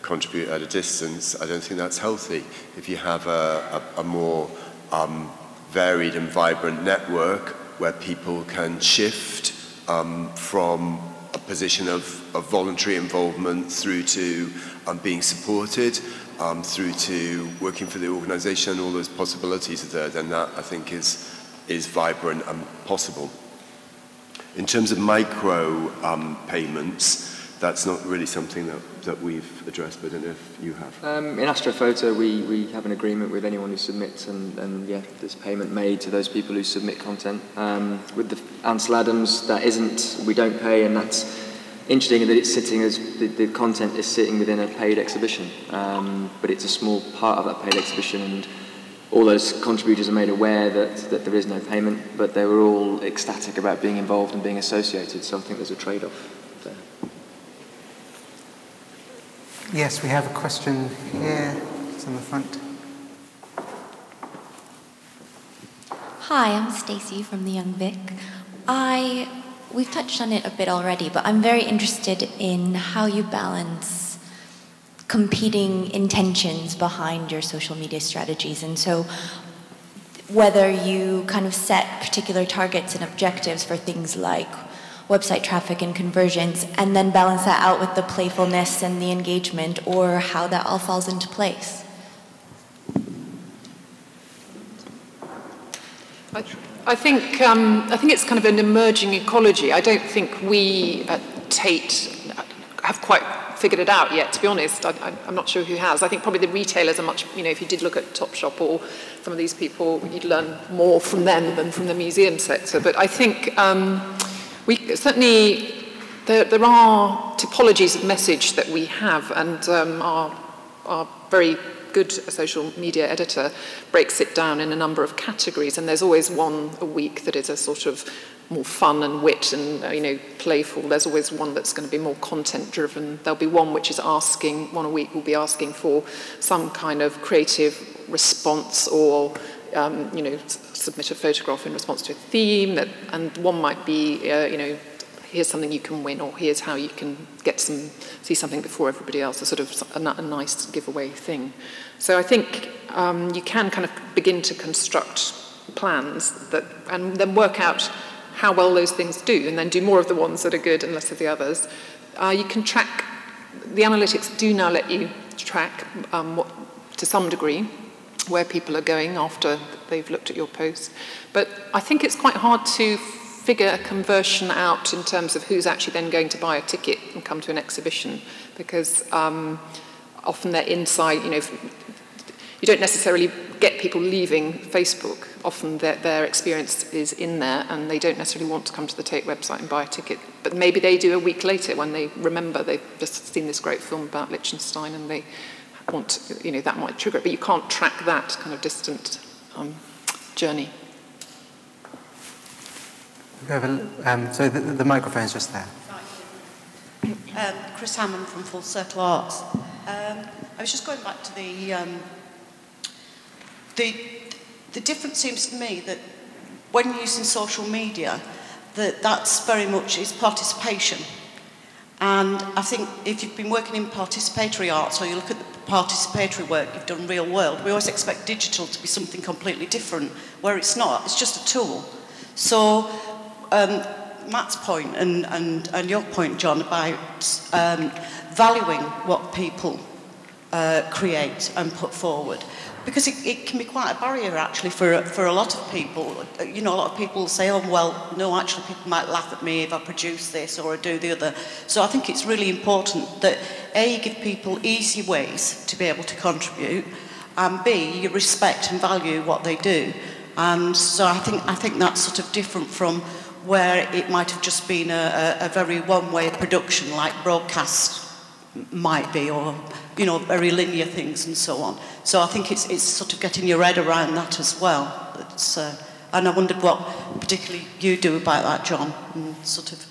[0.04, 2.46] contribute at a distance, I don't think that's healthy.
[2.78, 4.50] If you have a, a more
[4.94, 5.30] um,
[5.78, 9.54] varied and vibrant network where people can shift
[9.88, 11.00] um, from
[11.36, 12.04] a position of,
[12.36, 14.52] of voluntary involvement through to
[14.88, 16.00] um, being supported,
[16.40, 20.50] um, through to working for the organisation, and all those possibilities are there, then that
[20.58, 21.32] I think is,
[21.68, 23.30] is vibrant and possible.
[24.56, 27.27] In terms of micro um, payments,
[27.60, 31.04] that's not really something that, that we've addressed, but I don't know if you have.
[31.04, 35.02] Um, in Astrophoto, we, we have an agreement with anyone who submits, and, and yeah,
[35.20, 37.42] there's payment made to those people who submit content.
[37.56, 41.46] Um, with the Ansel Adams, that isn't, we don't pay, and that's
[41.90, 46.30] interesting that it's sitting as the, the content is sitting within a paid exhibition, um,
[46.42, 48.48] but it's a small part of that paid exhibition, and
[49.10, 52.60] all those contributors are made aware that, that there is no payment, but they were
[52.60, 56.37] all ecstatic about being involved and being associated, so I think there's a trade off.
[59.74, 61.54] Yes, we have a question here.
[61.90, 62.58] It's in the front.
[65.90, 67.98] Hi, I'm Stacey from the Young Vic.
[68.66, 69.28] I
[69.74, 74.18] we've touched on it a bit already, but I'm very interested in how you balance
[75.10, 78.64] competing intentions behind your social media strategies.
[78.64, 79.06] And so
[80.30, 84.48] whether you kind of set particular targets and objectives for things like
[85.10, 89.86] website traffic and conversions, and then balance that out with the playfulness and the engagement,
[89.88, 91.84] or how that all falls into place.
[96.34, 96.44] I,
[96.86, 99.72] I think um, I think it's kind of an emerging ecology.
[99.72, 102.14] I don't think we at Tate
[102.84, 103.24] have quite
[103.58, 104.32] figured it out yet.
[104.34, 106.04] To be honest, I, am not sure who has.
[106.04, 107.26] I think probably the retailers are much.
[107.36, 108.80] You know, if you did look at Topshop or
[109.24, 112.80] some of these people, you'd learn more from them than from the museum sector.
[112.80, 113.58] But I think.
[113.58, 114.02] Um,
[114.68, 115.74] we certainly
[116.28, 120.38] there, there are typologies of message that we have, and um, our,
[120.86, 121.56] our very
[121.94, 123.50] good social media editor
[123.92, 127.36] breaks it down in a number of categories, and there's always one a week that
[127.36, 128.06] is a sort of
[128.50, 130.84] more fun and wit and uh, you know playful.
[130.84, 133.20] There's always one that's going to be more content driven.
[133.24, 136.04] There'll be one which is asking one a week will be asking for
[136.40, 137.76] some kind of creative
[138.10, 139.34] response or
[139.76, 140.38] um, you know
[140.88, 144.58] submit a photograph in response to a theme, that, and one might be, uh, you
[144.58, 144.78] know,
[145.30, 147.90] here's something you can win, or here's how you can get some,
[148.22, 151.52] see something before everybody else, a sort of a, a nice giveaway thing.
[152.00, 155.34] So I think um, you can kind of begin to construct
[155.76, 157.92] plans that, and then work out
[158.36, 160.86] how well those things do, and then do more of the ones that are good
[160.86, 161.68] and less of the others.
[162.16, 163.04] Uh, you can track,
[163.74, 166.48] the analytics do now let you track um, what,
[166.96, 167.68] to some degree
[168.30, 169.60] where people are going after
[169.90, 170.92] they've looked at your post.
[171.34, 175.66] But I think it's quite hard to figure a conversion out in terms of who's
[175.66, 178.22] actually then going to buy a ticket and come to an exhibition
[178.58, 179.58] because um,
[180.26, 181.42] often they're inside, you know,
[182.60, 185.28] you don't necessarily get people leaving Facebook.
[185.46, 188.98] Often their, their experience is in there and they don't necessarily want to come to
[188.98, 190.20] the Tate website and buy a ticket.
[190.44, 193.80] But maybe they do a week later when they remember they've just seen this great
[193.80, 195.24] film about Lichtenstein and they
[195.92, 199.20] want, you know, that might trigger it, but you can't track that kind of distant
[199.56, 199.76] um,
[200.36, 200.70] journey.
[203.50, 205.68] Um, so the, the microphone's just there.
[207.04, 209.42] Um, Chris Hammond from Full Circle Arts.
[209.88, 212.00] Um, I was just going back to the, um,
[213.76, 213.94] the
[214.74, 215.98] the difference seems to me that
[216.72, 218.22] when using social media,
[218.76, 221.00] that that's very much is participation.
[222.00, 225.57] And I think if you've been working in participatory arts or you look at the
[225.68, 230.12] participatory work you've done real world, we always expect digital to be something completely different,
[230.42, 231.84] where it's not, it's just a tool.
[232.36, 232.90] So
[233.52, 233.84] um,
[234.32, 237.92] Matt's point and, and, and your point, John, about um,
[238.32, 239.80] valuing what people
[240.54, 242.44] uh, create and put forward
[242.88, 246.26] because it, it can be quite a barrier actually for, for a lot of people.
[246.42, 249.44] You know, a lot of people say, oh, well, no, actually people might laugh at
[249.44, 251.36] me if I produce this or I do the other.
[251.68, 253.40] So I think it's really important that,
[253.76, 256.86] A, you give people easy ways to be able to contribute,
[257.36, 259.92] and B, you respect and value what they do.
[260.38, 263.02] And so I think, I think that's sort of different from
[263.46, 268.07] where it might have just been a, a, a very one-way production like broadcast
[268.72, 269.56] might be or
[269.98, 273.20] you know very linear things and so on so i think it's, it's sort of
[273.20, 275.76] getting your head around that as well it's, uh,
[276.14, 276.80] and i wondered what
[277.20, 279.86] particularly you do about that john and sort of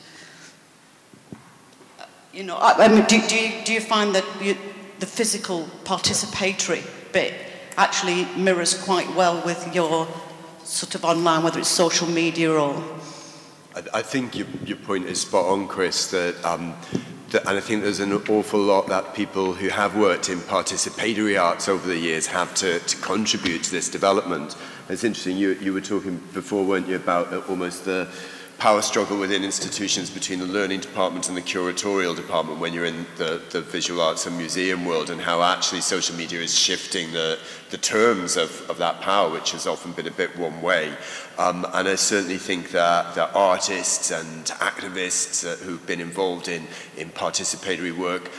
[2.32, 4.56] you know i, I mean do, do, you, do you find that you,
[4.98, 7.34] the physical participatory bit
[7.76, 10.06] actually mirrors quite well with your
[10.66, 12.82] sort of online, whether it's social media or.
[13.74, 16.74] I, I think your, your point is spot on, Chris, that, um,
[17.34, 21.68] and I think there's an awful lot that people who have worked in participatory arts
[21.68, 24.56] over the years have to, to contribute to this development.
[24.88, 28.08] It's interesting, you, you were talking before, weren't you, about uh, almost the
[28.58, 33.04] power struggle within institutions between the learning department and the curatorial department when you're in
[33.18, 37.38] the, the visual arts and museum world and how actually social media is shifting the,
[37.70, 40.90] the terms of, of that power, which has often been a bit one way.
[41.38, 46.66] Um, and I certainly think that, that artists and activists uh, who've been involved in,
[46.96, 48.30] in participatory work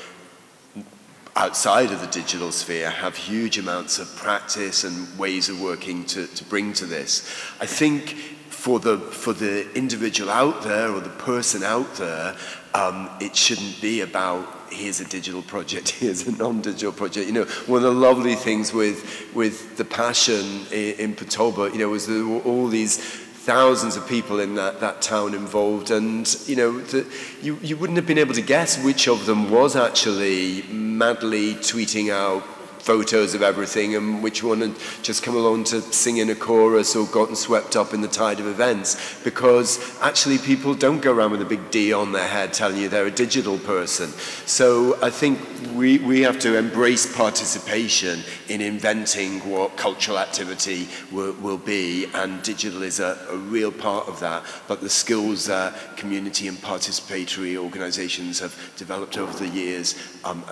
[1.35, 6.25] outside of the digital sphere have huge amounts of practice and ways of working to,
[6.25, 7.29] to bring to this.
[7.61, 8.36] I think
[8.67, 12.35] for the, for the individual out there or the person out there,
[12.73, 17.27] um, it shouldn't be about here's a digital project, here's a non-digital project.
[17.27, 21.87] You know, one of the lovely things with, with the passion in, in you know,
[21.87, 26.57] was there were all these thousands of people in that, that town involved and you
[26.57, 27.07] know the,
[27.41, 32.11] you, you wouldn't have been able to guess which of them was actually madly tweeting
[32.11, 32.43] out
[32.87, 34.73] photos of everything and which one had
[35.03, 38.39] just come along to sing in a chorus or gotten swept up in the tide
[38.39, 42.53] of events because actually people don't go around with a big D on their head
[42.53, 44.07] telling you they're a digital person.
[44.45, 45.37] So I think
[45.75, 52.41] we, we have to embrace participation in inventing what cultural activity will, will be and
[52.41, 54.45] digital is a, a real part of that.
[54.69, 60.45] But the skills that community and participatory organizations have developed over the years um,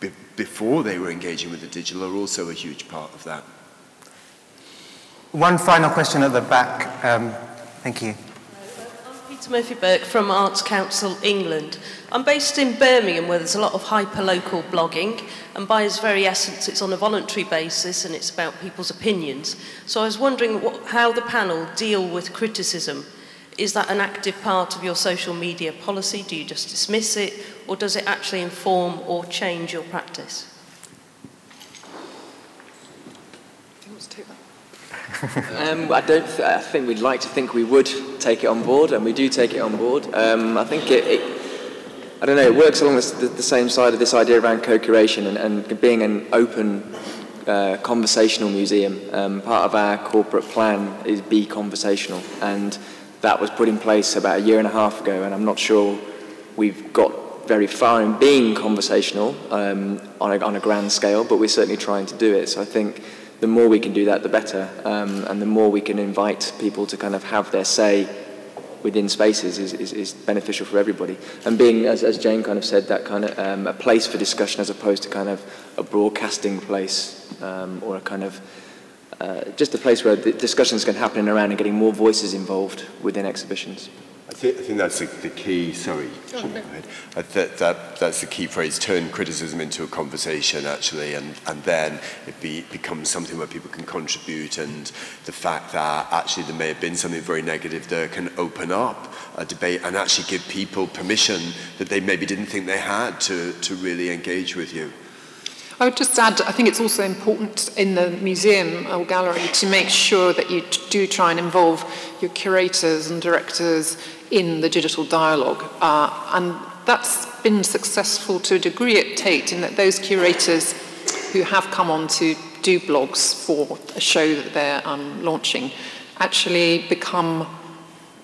[0.00, 3.42] be before they were engaging with the digital are also a huge part of that.
[5.32, 7.04] One final question at the back.
[7.04, 7.32] Um,
[7.82, 8.14] thank you.
[9.06, 11.78] I'm Peter Murphy Burke from Arts Council England.
[12.12, 15.22] I'm based in Birmingham where there's a lot of hyper-local blogging
[15.54, 19.56] and by its very essence it's on a voluntary basis and it's about people's opinions.
[19.86, 23.04] So I was wondering what, how the panel deal with criticism
[23.58, 26.22] is that an active part of your social media policy?
[26.22, 27.32] Do you just dismiss it?
[27.66, 30.52] Or does it actually inform or change your practice?
[35.22, 36.26] um, I don't.
[36.26, 37.88] Th- I think we'd like to think we would
[38.20, 40.06] take it on board, and we do take it on board.
[40.12, 41.40] Um, I think it, it,
[42.20, 42.42] I don't know.
[42.42, 46.02] It works along the, the, same side of this idea around co-curation and, and being
[46.02, 46.94] an open,
[47.46, 49.00] uh, conversational museum.
[49.12, 52.76] Um, part of our corporate plan is be conversational, and
[53.20, 55.58] that was put in place about a year and a half ago, and I'm not
[55.58, 55.98] sure
[56.56, 61.38] we've got very far in being conversational um, on, a, on a grand scale, but
[61.38, 62.48] we're certainly trying to do it.
[62.48, 63.02] So I think
[63.40, 66.52] the more we can do that, the better, um, and the more we can invite
[66.58, 68.08] people to kind of have their say
[68.82, 71.18] within spaces is, is, is beneficial for everybody.
[71.44, 74.18] And being, as, as Jane kind of said, that kind of um, a place for
[74.18, 75.42] discussion as opposed to kind of
[75.76, 78.40] a broadcasting place um, or a kind of
[79.20, 82.84] uh, just a place where the discussions can happen around and getting more voices involved
[83.02, 83.88] within exhibitions.
[84.28, 86.62] I think, I think that's the, the key, sorry, oh, no.
[87.14, 92.00] that, that, that's the key phrase, turn criticism into a conversation actually, and, and then
[92.26, 94.86] it be, becomes something where people can contribute and
[95.26, 99.14] the fact that actually there may have been something very negative there can open up
[99.36, 101.40] a debate and actually give people permission
[101.78, 104.92] that they maybe didn't think they had to, to really engage with you.
[105.78, 109.68] I would just add, I think it's also important in the museum or gallery to
[109.68, 111.84] make sure that you do try and involve
[112.22, 113.98] your curators and directors
[114.30, 115.62] in the digital dialogue.
[115.82, 116.54] Uh, and
[116.86, 120.72] that's been successful to a degree at Tate in that those curators
[121.32, 125.70] who have come on to do blogs for a show that they're um, launching
[126.18, 127.46] actually become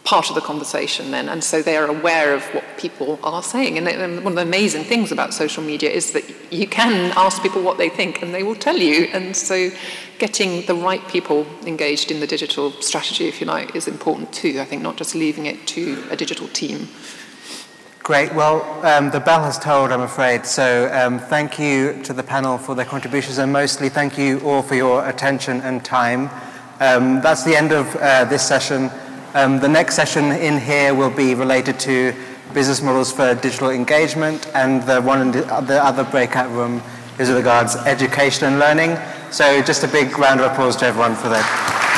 [0.05, 1.29] part of the conversation then.
[1.29, 3.79] And so they are aware of what people are saying.
[3.79, 7.41] And, and one of the amazing things about social media is that you can ask
[7.41, 9.05] people what they think and they will tell you.
[9.13, 9.71] And so
[10.19, 14.61] getting the right people engaged in the digital strategy, if you like, is important too.
[14.61, 16.89] I think not just leaving it to a digital team.
[18.03, 18.35] Great.
[18.35, 20.45] Well, um, the bell has tolled, I'm afraid.
[20.45, 24.61] So um, thank you to the panel for their contributions, and mostly thank you all
[24.61, 26.29] for your attention and time.
[26.81, 28.91] Um, that's the end of uh, this session.
[29.35, 32.15] Um, the next session in here will be related to
[32.53, 36.83] business models for digital engagement, and the one in the, the other breakout room
[37.19, 38.99] is regards education and learning.
[39.31, 41.92] So just a big round of applause to everyone for that.